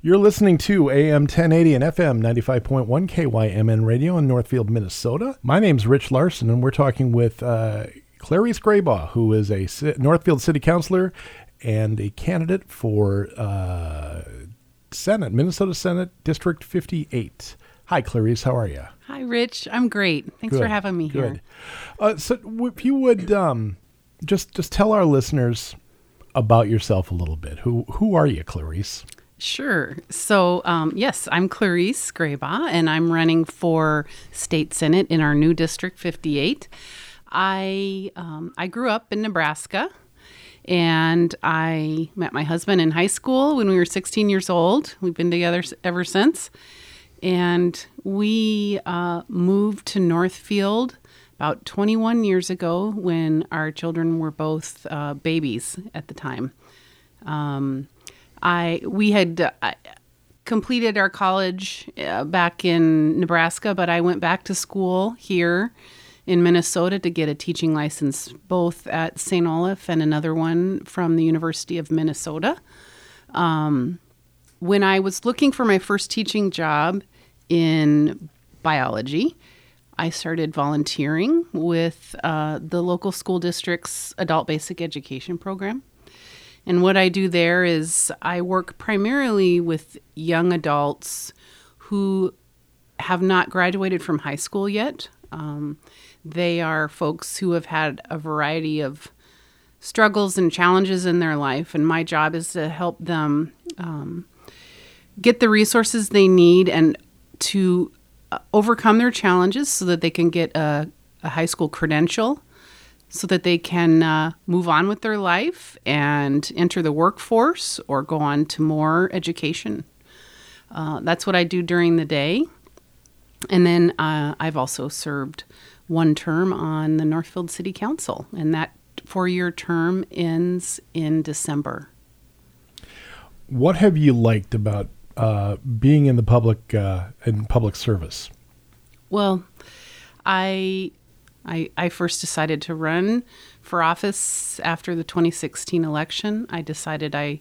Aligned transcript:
You're 0.00 0.16
listening 0.16 0.58
to 0.58 0.90
AM 0.90 1.22
1080 1.22 1.74
and 1.74 1.82
FM 1.82 2.22
95.1 2.22 3.08
KYMN 3.08 3.84
radio 3.84 4.16
in 4.16 4.28
Northfield, 4.28 4.70
Minnesota. 4.70 5.36
My 5.42 5.58
name's 5.58 5.88
Rich 5.88 6.12
Larson, 6.12 6.48
and 6.50 6.62
we're 6.62 6.70
talking 6.70 7.10
with 7.10 7.42
uh, 7.42 7.86
Clarice 8.18 8.60
Grabau, 8.60 9.08
who 9.08 9.32
is 9.32 9.50
a 9.50 9.66
Northfield 9.98 10.40
City 10.40 10.60
Councilor 10.60 11.12
and 11.64 11.98
a 11.98 12.10
candidate 12.10 12.70
for 12.70 13.28
uh, 13.36 14.22
Senate, 14.92 15.32
Minnesota 15.32 15.74
Senate 15.74 16.10
District 16.22 16.62
58. 16.62 17.56
Hi, 17.86 18.00
Clarice. 18.00 18.44
How 18.44 18.54
are 18.56 18.68
you? 18.68 18.84
Hi, 19.08 19.22
Rich. 19.22 19.66
I'm 19.72 19.88
great. 19.88 20.32
Thanks 20.40 20.54
Good. 20.54 20.62
for 20.62 20.68
having 20.68 20.96
me 20.96 21.08
Good. 21.08 21.24
here. 21.24 21.40
Uh, 21.98 22.16
so, 22.16 22.38
if 22.44 22.84
you 22.84 22.94
would 22.94 23.32
um, 23.32 23.76
just 24.24 24.54
just 24.54 24.70
tell 24.70 24.92
our 24.92 25.04
listeners 25.04 25.74
about 26.36 26.68
yourself 26.68 27.10
a 27.10 27.14
little 27.14 27.34
bit. 27.34 27.58
Who 27.60 27.82
who 27.94 28.14
are 28.14 28.28
you, 28.28 28.44
Clarice? 28.44 29.04
Sure. 29.38 29.96
So, 30.10 30.62
um, 30.64 30.92
yes, 30.96 31.28
I'm 31.30 31.48
Clarice 31.48 32.10
Grabau, 32.10 32.68
and 32.68 32.90
I'm 32.90 33.12
running 33.12 33.44
for 33.44 34.04
state 34.32 34.74
senate 34.74 35.06
in 35.08 35.20
our 35.20 35.32
new 35.32 35.54
District 35.54 35.96
58. 35.96 36.66
I 37.30 38.10
um, 38.16 38.52
I 38.58 38.66
grew 38.66 38.90
up 38.90 39.12
in 39.12 39.22
Nebraska, 39.22 39.90
and 40.64 41.34
I 41.44 42.10
met 42.16 42.32
my 42.32 42.42
husband 42.42 42.80
in 42.80 42.90
high 42.90 43.06
school 43.06 43.56
when 43.56 43.68
we 43.68 43.76
were 43.76 43.84
16 43.84 44.28
years 44.28 44.50
old. 44.50 44.96
We've 45.00 45.14
been 45.14 45.30
together 45.30 45.62
ever 45.84 46.02
since, 46.02 46.50
and 47.22 47.86
we 48.02 48.80
uh, 48.86 49.22
moved 49.28 49.86
to 49.88 50.00
Northfield 50.00 50.98
about 51.36 51.64
21 51.64 52.24
years 52.24 52.50
ago 52.50 52.90
when 52.90 53.46
our 53.52 53.70
children 53.70 54.18
were 54.18 54.32
both 54.32 54.84
uh, 54.90 55.14
babies 55.14 55.78
at 55.94 56.08
the 56.08 56.14
time. 56.14 56.52
Um, 57.24 57.86
I 58.42 58.80
we 58.84 59.10
had 59.10 59.52
uh, 59.62 59.72
completed 60.44 60.96
our 60.96 61.10
college 61.10 61.90
uh, 61.98 62.24
back 62.24 62.64
in 62.64 63.20
Nebraska, 63.20 63.74
but 63.74 63.88
I 63.88 64.00
went 64.00 64.20
back 64.20 64.44
to 64.44 64.54
school 64.54 65.10
here 65.12 65.72
in 66.26 66.42
Minnesota 66.42 66.98
to 66.98 67.10
get 67.10 67.28
a 67.28 67.34
teaching 67.34 67.74
license, 67.74 68.28
both 68.48 68.86
at 68.86 69.18
St. 69.18 69.46
Olaf 69.46 69.88
and 69.88 70.02
another 70.02 70.34
one 70.34 70.80
from 70.84 71.16
the 71.16 71.24
University 71.24 71.78
of 71.78 71.90
Minnesota. 71.90 72.56
Um, 73.34 73.98
when 74.58 74.82
I 74.82 75.00
was 75.00 75.24
looking 75.24 75.52
for 75.52 75.64
my 75.64 75.78
first 75.78 76.10
teaching 76.10 76.50
job 76.50 77.02
in 77.48 78.28
biology, 78.62 79.36
I 79.98 80.10
started 80.10 80.52
volunteering 80.52 81.46
with 81.52 82.14
uh, 82.22 82.58
the 82.62 82.82
local 82.82 83.10
school 83.10 83.38
district's 83.38 84.14
adult 84.18 84.46
basic 84.46 84.80
education 84.80 85.38
program. 85.38 85.82
And 86.68 86.82
what 86.82 86.98
I 86.98 87.08
do 87.08 87.30
there 87.30 87.64
is 87.64 88.12
I 88.20 88.42
work 88.42 88.76
primarily 88.76 89.58
with 89.58 89.96
young 90.14 90.52
adults 90.52 91.32
who 91.78 92.34
have 93.00 93.22
not 93.22 93.48
graduated 93.48 94.02
from 94.02 94.18
high 94.18 94.36
school 94.36 94.68
yet. 94.68 95.08
Um, 95.32 95.78
they 96.26 96.60
are 96.60 96.86
folks 96.86 97.38
who 97.38 97.52
have 97.52 97.64
had 97.64 98.02
a 98.10 98.18
variety 98.18 98.82
of 98.82 99.08
struggles 99.80 100.36
and 100.36 100.52
challenges 100.52 101.06
in 101.06 101.20
their 101.20 101.36
life, 101.36 101.74
and 101.74 101.86
my 101.86 102.04
job 102.04 102.34
is 102.34 102.52
to 102.52 102.68
help 102.68 102.98
them 103.00 103.54
um, 103.78 104.26
get 105.22 105.40
the 105.40 105.48
resources 105.48 106.10
they 106.10 106.28
need 106.28 106.68
and 106.68 106.98
to 107.38 107.90
uh, 108.30 108.40
overcome 108.52 108.98
their 108.98 109.10
challenges 109.10 109.70
so 109.70 109.86
that 109.86 110.02
they 110.02 110.10
can 110.10 110.28
get 110.28 110.54
a, 110.54 110.90
a 111.22 111.30
high 111.30 111.46
school 111.46 111.70
credential 111.70 112.42
so 113.08 113.26
that 113.26 113.42
they 113.42 113.58
can 113.58 114.02
uh, 114.02 114.32
move 114.46 114.68
on 114.68 114.88
with 114.88 115.02
their 115.02 115.18
life 115.18 115.76
and 115.86 116.52
enter 116.56 116.82
the 116.82 116.92
workforce 116.92 117.80
or 117.88 118.02
go 118.02 118.18
on 118.18 118.44
to 118.46 118.62
more 118.62 119.10
education. 119.12 119.84
Uh, 120.70 121.00
that's 121.00 121.26
what 121.26 121.34
I 121.34 121.44
do 121.44 121.62
during 121.62 121.96
the 121.96 122.04
day. 122.04 122.44
And 123.48 123.66
then 123.66 123.94
uh, 123.98 124.34
I've 124.38 124.56
also 124.56 124.88
served 124.88 125.44
one 125.86 126.14
term 126.14 126.52
on 126.52 126.98
the 126.98 127.04
Northfield 127.04 127.50
City 127.50 127.72
Council, 127.72 128.26
and 128.36 128.52
that 128.54 128.72
four 129.06 129.26
year 129.26 129.50
term 129.50 130.04
ends 130.10 130.80
in 130.92 131.22
December. 131.22 131.88
What 133.46 133.76
have 133.76 133.96
you 133.96 134.12
liked 134.12 134.54
about 134.54 134.88
uh, 135.16 135.56
being 135.56 136.06
in 136.06 136.16
the 136.16 136.22
public 136.22 136.74
uh, 136.74 137.08
in 137.24 137.46
public 137.46 137.74
service? 137.74 138.28
Well, 139.08 139.44
I, 140.26 140.92
I 141.48 141.70
I 141.76 141.88
first 141.88 142.20
decided 142.20 142.62
to 142.62 142.74
run 142.74 143.24
for 143.62 143.82
office 143.82 144.60
after 144.60 144.94
the 144.94 145.04
2016 145.04 145.84
election. 145.84 146.46
I 146.50 146.62
decided 146.62 147.14
I 147.14 147.40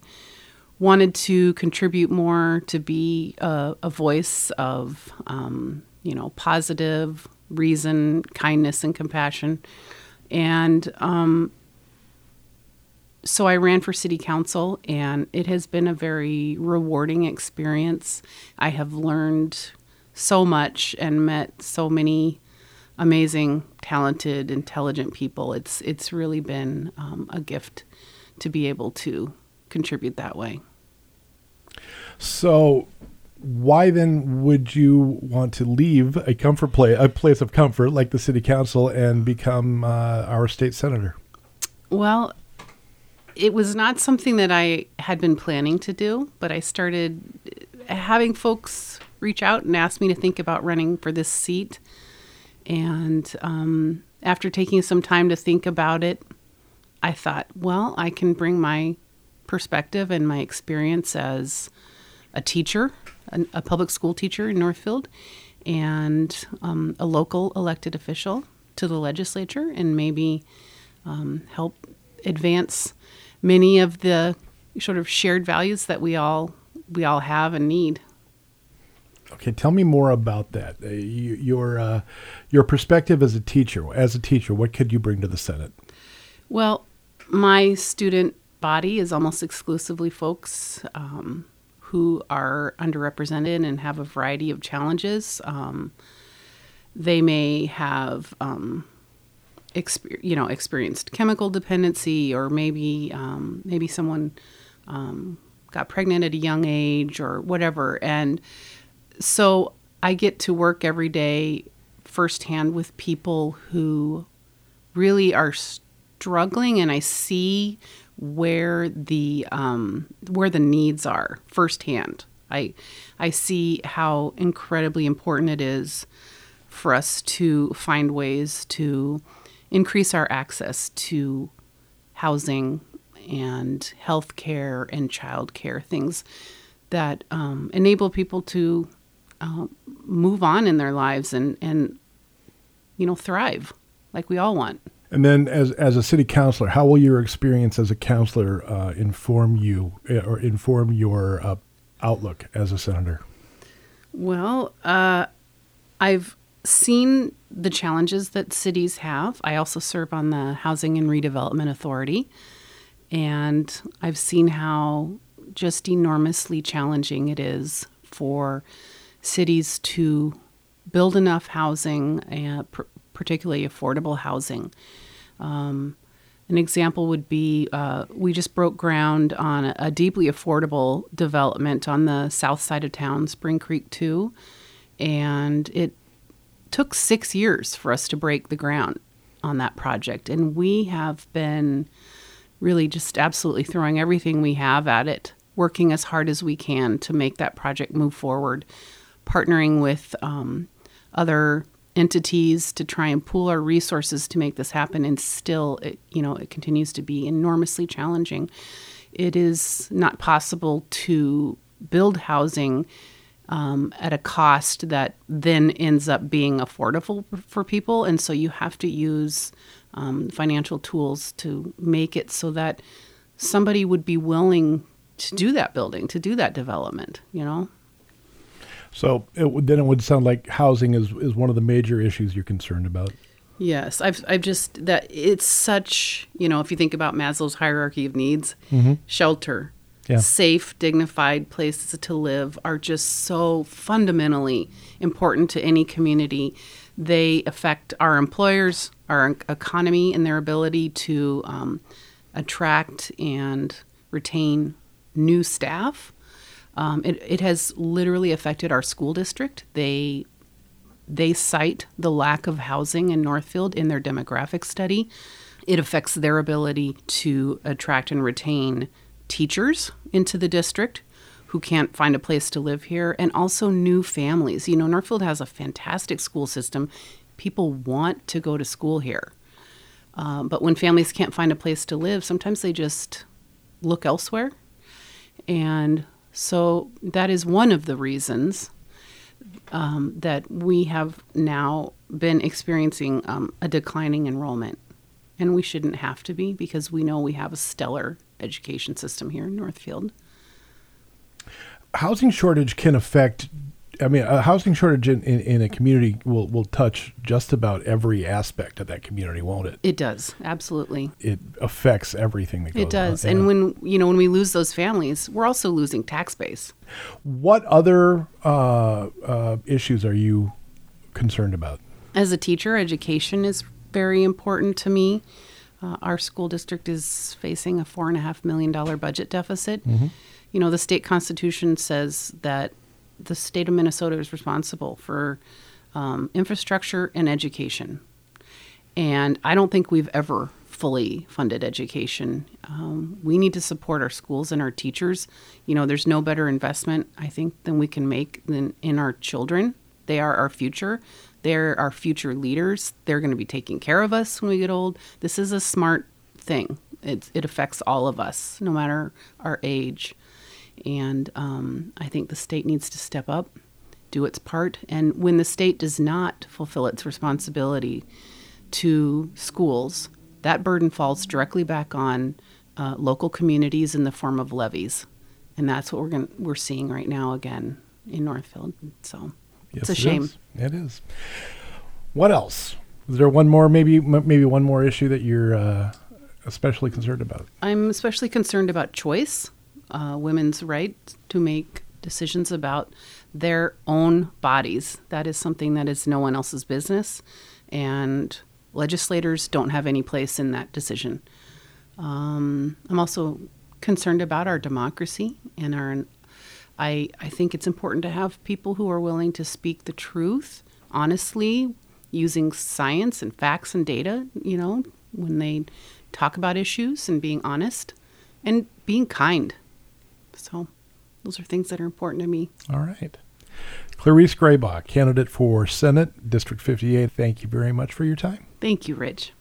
wanted 0.80 1.14
to 1.16 1.54
contribute 1.54 2.10
more 2.10 2.64
to 2.68 2.80
be 2.80 3.36
a, 3.40 3.76
a 3.84 3.90
voice 3.90 4.50
of 4.52 5.12
um, 5.28 5.84
you 6.04 6.16
know 6.16 6.30
positive 6.36 7.28
reason, 7.50 8.24
kindness, 8.34 8.84
and 8.84 8.96
compassion, 8.96 9.62
and 10.32 10.92
um, 10.98 11.52
so 13.24 13.46
I 13.46 13.58
ran 13.58 13.82
for 13.82 13.92
city 13.92 14.18
council, 14.18 14.80
and 14.88 15.28
it 15.34 15.48
has 15.48 15.68
been 15.68 15.88
a 15.88 15.94
very 15.94 16.56
rewarding 16.58 17.26
experience. 17.26 18.22
I 18.58 18.70
have 18.70 18.94
learned 18.94 19.72
so 20.14 20.46
much 20.46 20.96
and 20.98 21.26
met 21.26 21.62
so 21.62 21.90
many 21.90 22.40
amazing, 22.98 23.64
talented, 23.82 24.52
intelligent 24.52 25.14
people. 25.14 25.54
It's 25.54 25.82
it's 25.82 26.12
really 26.12 26.40
been 26.40 26.92
um, 26.98 27.30
a 27.32 27.40
gift 27.40 27.84
to 28.40 28.50
be 28.50 28.68
able 28.68 28.92
to 28.92 29.34
contribute 29.70 30.18
that 30.18 30.36
way. 30.36 30.62
So, 32.18 32.88
why 33.40 33.90
then 33.92 34.44
would 34.44 34.76
you 34.76 35.20
want 35.22 35.54
to 35.56 35.66
leave 35.66 36.18
a 36.28 36.34
comfort 36.34 36.72
place, 36.72 36.98
a 37.00 37.10
place 37.10 37.42
of 37.42 37.52
comfort 37.52 37.92
like 37.92 38.12
the 38.12 38.20
city 38.20 38.42
council, 38.42 38.88
and 38.88 39.24
become 39.24 39.84
uh, 39.84 40.26
our 40.28 40.48
state 40.48 40.74
senator? 40.74 41.16
Well, 41.90 42.34
it 43.36 43.54
was 43.54 43.76
not 43.76 44.00
something 44.00 44.38
that 44.38 44.52
I 44.52 44.86
had 45.00 45.22
been 45.22 45.36
planning 45.36 45.78
to 45.80 45.94
do, 45.94 46.32
but 46.40 46.52
I 46.52 46.60
started 46.60 47.22
having 47.88 48.34
folks 48.34 49.00
reach 49.20 49.42
out 49.42 49.64
and 49.64 49.76
ask 49.76 50.02
me 50.02 50.08
to 50.08 50.16
think 50.16 50.40
about 50.40 50.64
running 50.64 50.98
for 50.98 51.12
this 51.12 51.30
seat. 51.30 51.80
And 52.68 53.34
um, 53.42 54.04
after 54.22 54.50
taking 54.50 54.82
some 54.82 55.02
time 55.02 55.30
to 55.30 55.36
think 55.36 55.66
about 55.66 56.04
it, 56.04 56.22
I 57.02 57.14
thought, 57.14 57.48
well, 57.56 57.96
I 57.98 58.10
can 58.10 58.34
bring 58.34 58.60
my 58.60 58.98
perspective 59.48 60.12
and 60.12 60.28
my 60.28 60.40
experience 60.40 61.16
as 61.16 61.70
a 62.34 62.42
teacher, 62.42 62.92
a, 63.30 63.46
a 63.54 63.62
public 63.62 63.90
school 63.90 64.14
teacher 64.14 64.50
in 64.50 64.60
Northfield, 64.60 65.08
and 65.66 66.46
um, 66.62 66.96
a 67.00 67.06
local 67.06 67.54
elected 67.56 67.96
official 67.96 68.44
to 68.76 68.88
the 68.88 69.00
legislature, 69.00 69.72
and 69.74 69.96
maybe 69.96 70.44
um, 71.06 71.44
help 71.54 71.88
advance 72.26 72.94
many 73.42 73.80
of 73.80 74.00
the 74.00 74.36
sort 74.80 74.98
of 74.98 75.08
shared 75.08 75.46
values 75.46 75.86
that 75.86 76.02
we 76.02 76.16
all 76.16 76.54
we 76.90 77.04
all 77.04 77.22
have 77.22 77.54
and 77.54 77.68
need. 77.68 78.00
Okay, 79.34 79.52
tell 79.52 79.72
me 79.72 79.84
more 79.84 80.10
about 80.10 80.54
that. 80.54 80.78
Uh, 80.82 80.88
you, 80.88 81.36
your 81.36 81.80
uh, 81.80 82.02
your 82.50 82.64
perspective 82.64 83.22
as 83.22 83.36
a 83.36 83.42
teacher. 83.42 83.94
As 83.94 84.16
a 84.16 84.20
teacher, 84.20 84.54
what 84.54 84.74
could 84.74 84.94
you 84.94 85.00
bring 85.00 85.22
to 85.22 85.28
the 85.28 85.38
Senate? 85.38 85.74
Well, 86.50 86.86
my 87.28 87.74
student 87.74 88.36
body 88.62 89.00
is 89.00 89.12
almost 89.12 89.44
exclusively 89.44 90.10
folks 90.10 90.84
um, 90.96 91.46
who 91.80 92.24
are 92.30 92.74
underrepresented 92.80 93.66
and 93.66 93.80
have 93.80 94.00
a 94.00 94.04
variety 94.04 94.50
of 94.50 94.62
challenges. 94.62 95.42
Um, 95.44 95.92
they 96.96 97.22
may 97.22 97.66
have, 97.66 98.34
um, 98.42 98.86
exper- 99.76 100.20
you 100.24 100.36
know, 100.36 100.48
experienced 100.48 101.12
chemical 101.12 101.50
dependency, 101.50 102.34
or 102.34 102.50
maybe 102.50 103.12
um, 103.14 103.62
maybe 103.66 103.88
someone 103.88 104.32
um, 104.88 105.38
got 105.72 105.90
pregnant 105.90 106.24
at 106.24 106.34
a 106.34 106.38
young 106.38 106.66
age, 106.66 107.20
or 107.20 107.42
whatever. 107.42 108.02
And 108.04 108.42
so 109.20 109.74
I 110.02 110.14
get 110.14 110.40
to 110.40 110.54
work 110.54 110.86
every 110.86 111.10
day 111.10 111.66
firsthand 112.04 112.74
with 112.74 112.96
people 112.98 113.52
who 113.72 114.26
really 114.94 115.34
are 115.34 115.54
struggling, 115.54 116.80
and 116.80 116.92
I 116.92 117.00
see 117.00 117.78
where 118.18 118.90
the 118.90 119.48
um, 119.52 120.08
where 120.30 120.50
the 120.50 120.60
needs 120.60 121.06
are 121.06 121.40
firsthand. 121.48 122.26
I 122.50 122.74
I 123.20 123.30
see 123.30 123.82
how 123.84 124.34
incredibly 124.38 125.06
important 125.06 125.50
it 125.50 125.62
is 125.62 126.08
for 126.68 126.94
us 126.94 127.22
to 127.24 127.70
find 127.74 128.12
ways 128.12 128.66
to 128.66 129.22
increase 129.72 130.14
our 130.14 130.28
access 130.32 130.90
to 130.90 131.50
housing 132.14 132.82
and 133.30 133.84
health 134.00 134.36
care 134.36 134.88
and 134.92 135.10
child 135.10 135.54
care 135.54 135.82
things 135.82 136.24
that 136.90 137.24
um, 137.32 137.70
enable 137.74 138.10
people 138.10 138.42
to 138.42 138.88
uh, 139.42 139.68
move 140.04 140.44
on 140.44 140.68
in 140.68 140.78
their 140.78 140.92
lives 140.92 141.34
and 141.34 141.58
and 141.62 141.98
you 142.98 143.06
know 143.06 143.16
thrive 143.16 143.74
like 144.14 144.30
we 144.30 144.38
all 144.38 144.56
want. 144.56 144.82
And 145.10 145.24
then, 145.24 145.48
as 145.48 145.72
as 145.74 145.96
a 145.96 146.04
city 146.04 146.26
councilor, 146.26 146.68
how 146.68 146.86
will 146.86 146.98
your 146.98 147.22
experience 147.22 147.80
as 147.80 147.90
a 147.92 147.96
counselor 147.96 148.70
uh, 148.70 148.92
inform 148.92 149.56
you 149.56 149.94
uh, 150.10 150.20
or 150.20 150.40
inform 150.40 150.92
your 150.92 151.42
uh, 151.46 151.56
outlook 152.02 152.48
as 152.54 152.72
a 152.72 152.78
senator? 152.78 153.22
Well, 154.12 154.74
uh, 154.84 155.28
I've 156.02 156.36
seen 156.66 157.34
the 157.50 157.70
challenges 157.70 158.30
that 158.30 158.52
cities 158.52 158.98
have. 158.98 159.40
I 159.44 159.56
also 159.56 159.80
serve 159.80 160.12
on 160.12 160.32
the 160.32 160.54
Housing 160.54 160.98
and 160.98 161.10
Redevelopment 161.10 161.70
Authority, 161.70 162.28
and 163.10 163.82
I've 164.02 164.18
seen 164.18 164.50
how 164.50 165.20
just 165.54 165.88
enormously 165.88 166.62
challenging 166.62 167.30
it 167.30 167.40
is 167.40 167.88
for 168.04 168.64
cities 169.22 169.80
to 169.80 170.40
build 170.92 171.16
enough 171.16 171.48
housing, 171.48 172.24
and 172.30 172.70
pr- 172.72 172.84
particularly 173.14 173.68
affordable 173.68 174.18
housing. 174.18 174.74
Um, 175.40 175.96
an 176.50 176.58
example 176.58 177.08
would 177.08 177.28
be 177.28 177.68
uh, 177.74 178.06
we 178.10 178.32
just 178.32 178.56
broke 178.56 178.78
ground 178.78 179.34
on 179.34 179.66
a, 179.66 179.76
a, 179.78 179.92
deeply 179.92 180.28
affordable 180.28 181.04
development 181.14 181.88
on 181.88 182.06
the 182.06 182.30
south 182.30 182.62
side 182.62 182.84
of 182.84 182.92
town, 182.94 183.28
Spring 183.28 183.60
Creek 183.60 183.90
2, 183.90 184.32
and 185.00 185.70
it 185.74 185.94
took 186.72 186.94
six 186.94 187.36
years 187.36 187.76
for 187.76 187.92
us 187.92 188.08
to 188.08 188.18
break 188.18 188.48
the 188.48 188.56
ground 188.56 189.00
on 189.44 189.58
that 189.58 189.76
project. 189.76 190.30
And 190.30 190.56
we 190.56 190.86
have 190.86 191.32
been 191.34 191.88
really 192.60 192.88
just 192.88 193.18
absolutely 193.18 193.64
throwing 193.64 194.00
everything 194.00 194.42
we 194.42 194.56
have 194.56 194.88
at 194.88 195.08
it, 195.08 195.34
working 195.56 195.92
as 195.92 196.06
hard 196.06 196.30
as 196.30 196.42
we 196.42 196.56
can 196.56 196.98
to 197.00 197.14
make 197.14 197.38
that 197.38 197.56
project 197.56 197.94
move 197.94 198.14
forward, 198.14 198.66
partnering 199.28 199.82
with 199.82 200.16
um, 200.22 200.68
other 201.14 201.66
entities 201.96 202.72
to 202.74 202.84
try 202.84 203.08
and 203.08 203.26
pool 203.26 203.50
our 203.50 203.60
resources 203.60 204.28
to 204.28 204.38
make 204.38 204.56
this 204.56 204.72
happen 204.72 205.04
and 205.04 205.20
still 205.20 205.80
it, 205.82 206.00
you 206.12 206.22
know 206.22 206.36
it 206.36 206.50
continues 206.50 206.94
to 206.94 207.02
be 207.02 207.28
enormously 207.28 207.86
challenging. 207.86 208.50
It 209.12 209.36
is 209.36 209.90
not 209.92 210.20
possible 210.20 210.86
to 210.90 211.58
build 211.90 212.18
housing 212.18 212.86
um, 213.50 213.94
at 214.00 214.14
a 214.14 214.18
cost 214.18 214.90
that 214.90 215.16
then 215.30 215.72
ends 215.72 216.10
up 216.10 216.30
being 216.30 216.60
affordable 216.60 217.24
for 217.48 217.64
people 217.64 218.04
and 218.04 218.20
so 218.20 218.34
you 218.34 218.50
have 218.50 218.78
to 218.80 218.90
use 218.90 219.52
um, 219.94 220.30
financial 220.30 220.80
tools 220.80 221.32
to 221.34 221.74
make 221.80 222.16
it 222.16 222.30
so 222.30 222.52
that 222.52 222.82
somebody 223.38 223.86
would 223.86 224.06
be 224.06 224.18
willing 224.18 224.84
to 225.18 225.36
do 225.36 225.52
that 225.54 225.74
building 225.74 226.08
to 226.08 226.20
do 226.20 226.36
that 226.36 226.54
development 226.54 227.22
you 227.32 227.44
know 227.44 227.70
so 228.98 229.28
it, 229.36 229.68
then 229.68 229.78
it 229.78 229.86
would 229.86 230.02
sound 230.02 230.26
like 230.26 230.48
housing 230.48 230.96
is, 230.96 231.12
is 231.12 231.36
one 231.36 231.50
of 231.50 231.56
the 231.56 231.62
major 231.62 232.02
issues 232.02 232.34
you're 232.34 232.44
concerned 232.44 232.88
about. 232.88 233.12
Yes, 233.60 234.02
I've 234.02 234.26
I've 234.28 234.42
just 234.42 234.86
that 234.86 235.06
it's 235.08 235.46
such 235.46 236.28
you 236.36 236.50
know 236.50 236.62
if 236.62 236.72
you 236.72 236.78
think 236.78 236.96
about 236.96 237.14
Maslow's 237.14 237.54
hierarchy 237.54 238.08
of 238.08 238.16
needs, 238.16 238.56
mm-hmm. 238.72 238.94
shelter, 239.06 239.72
yeah. 240.08 240.18
safe, 240.18 240.78
dignified 240.80 241.52
places 241.52 242.00
to 242.00 242.14
live 242.16 242.58
are 242.66 242.80
just 242.80 243.08
so 243.08 243.66
fundamentally 243.66 244.68
important 245.00 245.52
to 245.52 245.62
any 245.62 245.86
community. 245.86 246.56
They 246.98 247.44
affect 247.46 247.94
our 248.00 248.18
employers, 248.18 248.90
our 249.10 249.36
economy, 249.48 250.12
and 250.12 250.26
their 250.26 250.38
ability 250.38 250.90
to 250.90 251.44
um, 251.46 251.82
attract 252.34 253.12
and 253.20 253.76
retain 254.10 254.74
new 255.14 255.44
staff. 255.44 256.14
Um, 256.78 257.02
it, 257.04 257.22
it 257.28 257.42
has 257.42 257.74
literally 257.76 258.32
affected 258.32 258.72
our 258.72 258.82
school 258.82 259.14
district. 259.14 259.66
They 259.74 260.26
they 261.10 261.34
cite 261.34 261.86
the 261.98 262.12
lack 262.12 262.48
of 262.48 262.60
housing 262.60 263.10
in 263.10 263.22
Northfield 263.22 263.74
in 263.76 263.88
their 263.88 264.00
demographic 264.00 264.66
study. 264.66 265.10
It 265.66 265.80
affects 265.80 266.14
their 266.14 266.38
ability 266.38 266.98
to 267.08 267.62
attract 267.64 268.12
and 268.12 268.24
retain 268.24 268.90
teachers 269.28 269.92
into 270.12 270.38
the 270.38 270.50
district 270.50 271.02
who 271.48 271.60
can't 271.62 271.96
find 271.96 272.14
a 272.14 272.20
place 272.20 272.50
to 272.50 272.60
live 272.60 272.84
here, 272.84 273.16
and 273.18 273.32
also 273.34 273.70
new 273.70 274.04
families. 274.04 274.68
You 274.68 274.76
know, 274.76 274.88
Northfield 274.88 275.22
has 275.22 275.40
a 275.40 275.46
fantastic 275.46 276.20
school 276.20 276.46
system. 276.46 276.90
People 277.38 277.72
want 277.72 278.28
to 278.28 278.42
go 278.42 278.58
to 278.58 278.66
school 278.66 279.00
here. 279.00 279.32
Um, 280.14 280.50
but 280.50 280.62
when 280.62 280.76
families 280.76 281.14
can't 281.14 281.34
find 281.34 281.52
a 281.52 281.56
place 281.56 281.86
to 281.86 281.96
live, 281.96 282.26
sometimes 282.26 282.62
they 282.62 282.74
just 282.74 283.24
look 283.82 284.06
elsewhere. 284.06 284.52
And 285.48 286.06
so 286.38 286.92
that 287.02 287.32
is 287.32 287.48
one 287.48 287.72
of 287.72 287.88
the 287.88 287.98
reasons 287.98 288.70
um, 289.72 290.14
that 290.18 290.50
we 290.52 290.84
have 290.84 291.24
now 291.34 291.94
been 292.16 292.42
experiencing 292.42 293.24
um, 293.28 293.52
a 293.60 293.68
declining 293.68 294.28
enrollment. 294.28 294.78
And 295.40 295.56
we 295.56 295.64
shouldn't 295.64 295.96
have 295.96 296.22
to 296.24 296.36
be 296.36 296.54
because 296.54 296.92
we 296.92 297.04
know 297.04 297.20
we 297.20 297.34
have 297.34 297.54
a 297.54 297.56
stellar 297.56 298.20
education 298.40 298.96
system 298.96 299.32
here 299.32 299.46
in 299.46 299.56
Northfield. 299.56 300.12
Housing 301.96 302.30
shortage 302.30 302.76
can 302.76 302.94
affect 302.94 303.50
I 304.02 304.08
mean, 304.08 304.24
a 304.24 304.42
housing 304.42 304.74
shortage 304.74 305.08
in, 305.10 305.22
in, 305.24 305.40
in, 305.40 305.62
a 305.62 305.70
community 305.70 306.18
will, 306.26 306.48
will 306.48 306.66
touch 306.66 307.14
just 307.22 307.54
about 307.54 307.84
every 307.84 308.26
aspect 308.26 308.80
of 308.80 308.88
that 308.88 309.04
community, 309.04 309.42
won't 309.42 309.68
it? 309.68 309.80
It 309.84 309.98
does, 309.98 310.36
absolutely. 310.44 311.12
It 311.20 311.40
affects 311.62 312.14
everything 312.16 312.64
that 312.66 312.74
goes 312.74 312.84
It 312.84 312.90
does. 312.90 313.26
On. 313.26 313.32
And 313.32 313.48
when 313.48 313.76
you 313.82 313.98
know 313.98 314.08
when 314.08 314.18
we 314.18 314.28
lose 314.28 314.54
those 314.54 314.74
families, 314.74 315.30
we're 315.30 315.46
also 315.46 315.70
losing 315.70 316.04
tax 316.04 316.36
base. 316.36 316.74
What 317.24 317.66
other 317.66 318.28
uh, 318.44 319.08
uh, 319.26 319.58
issues 319.66 320.06
are 320.06 320.14
you 320.14 320.54
concerned 321.14 321.54
about? 321.54 321.80
As 322.16 322.32
a 322.32 322.38
teacher, 322.38 322.78
education 322.78 323.46
is 323.46 323.64
very 323.92 324.24
important 324.24 324.78
to 324.78 324.90
me. 324.90 325.22
Uh, 325.82 325.98
our 326.02 326.18
school 326.18 326.48
district 326.48 326.90
is 326.90 327.36
facing 327.40 327.80
a 327.80 327.86
four 327.86 328.08
and 328.08 328.18
a 328.18 328.22
half 328.22 328.44
million 328.44 328.72
dollar 328.72 328.98
budget 328.98 329.30
deficit. 329.30 329.88
Mm-hmm. 329.88 330.08
You 330.52 330.60
know, 330.60 330.70
the 330.70 330.78
state 330.78 331.04
constitution 331.04 331.78
says 331.78 332.34
that 332.42 332.74
the 333.20 333.36
state 333.36 333.68
of 333.68 333.74
Minnesota 333.74 334.18
is 334.18 334.32
responsible 334.32 334.96
for 334.98 335.40
um, 335.96 336.30
infrastructure 336.34 337.12
and 337.16 337.28
education. 337.28 338.00
And 338.96 339.40
I 339.44 339.56
don't 339.56 339.72
think 339.72 339.92
we've 339.92 340.10
ever 340.14 340.50
fully 340.66 341.26
funded 341.30 341.64
education. 341.64 342.46
Um, 342.66 343.20
we 343.24 343.38
need 343.38 343.54
to 343.54 343.62
support 343.62 344.02
our 344.02 344.10
schools 344.10 344.52
and 344.52 344.62
our 344.62 344.70
teachers. 344.70 345.28
You 345.66 345.74
know, 345.74 345.86
there's 345.86 346.06
no 346.06 346.22
better 346.22 346.48
investment, 346.48 347.08
I 347.18 347.28
think, 347.28 347.56
than 347.64 347.80
we 347.80 347.88
can 347.88 348.08
make 348.08 348.46
than 348.46 348.76
in 348.82 349.00
our 349.00 349.14
children. 349.14 349.74
They 350.06 350.20
are 350.20 350.36
our 350.36 350.50
future. 350.50 351.02
They're 351.42 351.80
our 351.80 351.92
future 351.92 352.34
leaders. 352.36 352.94
They're 353.06 353.20
going 353.20 353.32
to 353.32 353.38
be 353.38 353.46
taking 353.46 353.80
care 353.80 354.02
of 354.02 354.14
us 354.14 354.42
when 354.42 354.50
we 354.50 354.60
get 354.60 354.70
old. 354.70 354.98
This 355.20 355.40
is 355.40 355.52
a 355.52 355.60
smart 355.60 356.08
thing. 356.38 356.78
It, 357.02 357.32
it 357.34 357.46
affects 357.46 357.82
all 357.88 358.08
of 358.08 358.20
us, 358.20 358.60
no 358.62 358.72
matter 358.72 359.14
our 359.40 359.60
age. 359.64 360.16
And 360.86 361.30
um, 361.36 361.94
I 361.98 362.08
think 362.08 362.30
the 362.30 362.36
state 362.36 362.66
needs 362.66 362.90
to 362.90 362.98
step 362.98 363.30
up, 363.30 363.58
do 364.12 364.26
its 364.26 364.40
part. 364.40 364.80
And 364.90 365.16
when 365.18 365.38
the 365.38 365.46
state 365.46 365.80
does 365.80 366.00
not 366.00 366.46
fulfill 366.50 366.88
its 366.88 367.06
responsibility 367.06 368.04
to 368.72 369.32
schools, 369.36 370.10
that 370.42 370.64
burden 370.64 370.90
falls 370.90 371.26
directly 371.26 371.64
back 371.64 371.96
on 371.96 372.36
uh, 372.78 372.96
local 372.98 373.30
communities 373.30 373.96
in 373.96 374.04
the 374.04 374.12
form 374.12 374.40
of 374.40 374.54
levies. 374.54 375.08
And 375.58 375.68
that's 375.68 375.92
what 375.92 376.02
we're 376.02 376.10
going 376.10 376.28
we're 376.38 376.56
seeing 376.56 376.90
right 376.90 377.08
now 377.08 377.34
again 377.34 377.82
in 378.10 378.24
Northfield. 378.24 378.74
So 379.02 379.32
yes, 379.74 379.90
it's 379.90 379.90
a 379.90 379.96
shame. 379.96 380.24
Is. 380.24 380.38
It 380.56 380.74
is. 380.74 381.02
What 382.14 382.32
else? 382.32 382.76
Is 383.10 383.18
there 383.18 383.30
one 383.30 383.48
more, 383.48 383.70
maybe 383.70 384.00
maybe 384.00 384.46
one 384.46 384.64
more 384.64 384.84
issue 384.84 385.08
that 385.08 385.22
you're 385.22 385.56
uh, 385.56 385.94
especially 386.46 386.92
concerned 386.92 387.22
about? 387.22 387.48
I'm 387.62 387.90
especially 387.90 388.30
concerned 388.30 388.70
about 388.70 388.94
choice 388.94 389.50
uh, 389.92 390.16
women's 390.18 390.64
right 390.64 390.96
to 391.30 391.40
make 391.40 391.84
decisions 392.02 392.52
about 392.52 392.94
their 393.34 393.76
own 393.86 394.32
bodies. 394.42 395.00
That 395.10 395.28
is 395.28 395.38
something 395.38 395.74
that 395.74 395.90
is 395.90 396.08
no 396.08 396.20
one 396.20 396.36
else's 396.36 396.64
business, 396.64 397.22
and 397.70 398.40
legislators 398.74 399.48
don't 399.48 399.70
have 399.70 399.88
any 399.88 400.04
place 400.04 400.40
in 400.40 400.52
that 400.52 400.72
decision. 400.72 401.22
Um, 401.98 402.78
I'm 402.90 403.00
also 403.00 403.40
concerned 403.82 404.22
about 404.22 404.48
our 404.48 404.60
democracy 404.60 405.38
and 405.58 405.74
our. 405.76 406.06
I, 406.80 407.10
I 407.20 407.30
think 407.30 407.56
it's 407.56 407.66
important 407.66 408.04
to 408.04 408.12
have 408.12 408.44
people 408.44 408.76
who 408.76 408.88
are 408.88 409.00
willing 409.00 409.34
to 409.34 409.44
speak 409.44 409.86
the 409.86 409.94
truth 409.94 410.62
honestly, 410.92 411.74
using 412.12 412.52
science 412.52 413.22
and 413.22 413.36
facts 413.36 413.76
and 413.76 413.86
data, 413.86 414.28
you 414.42 414.58
know, 414.58 414.84
when 415.14 415.40
they 415.40 415.66
talk 416.12 416.38
about 416.38 416.58
issues 416.58 417.10
and 417.10 417.22
being 417.22 417.42
honest 417.44 417.94
and 418.44 418.66
being 418.86 419.06
kind. 419.06 419.54
So 420.38 420.68
those 421.24 421.40
are 421.40 421.44
things 421.44 421.70
that 421.70 421.82
are 421.82 421.86
important 421.86 422.22
to 422.22 422.28
me. 422.28 422.50
All 422.72 422.80
right. 422.80 423.18
Clarice 423.98 424.36
Grabau, 424.36 424.86
candidate 424.86 425.30
for 425.30 425.66
Senate, 425.66 426.30
District 426.30 426.62
58, 426.62 427.12
thank 427.12 427.42
you 427.42 427.50
very 427.50 427.72
much 427.72 427.92
for 427.94 428.04
your 428.06 428.16
time. 428.16 428.46
Thank 428.62 428.88
you, 428.88 428.96
Rich. 428.96 429.34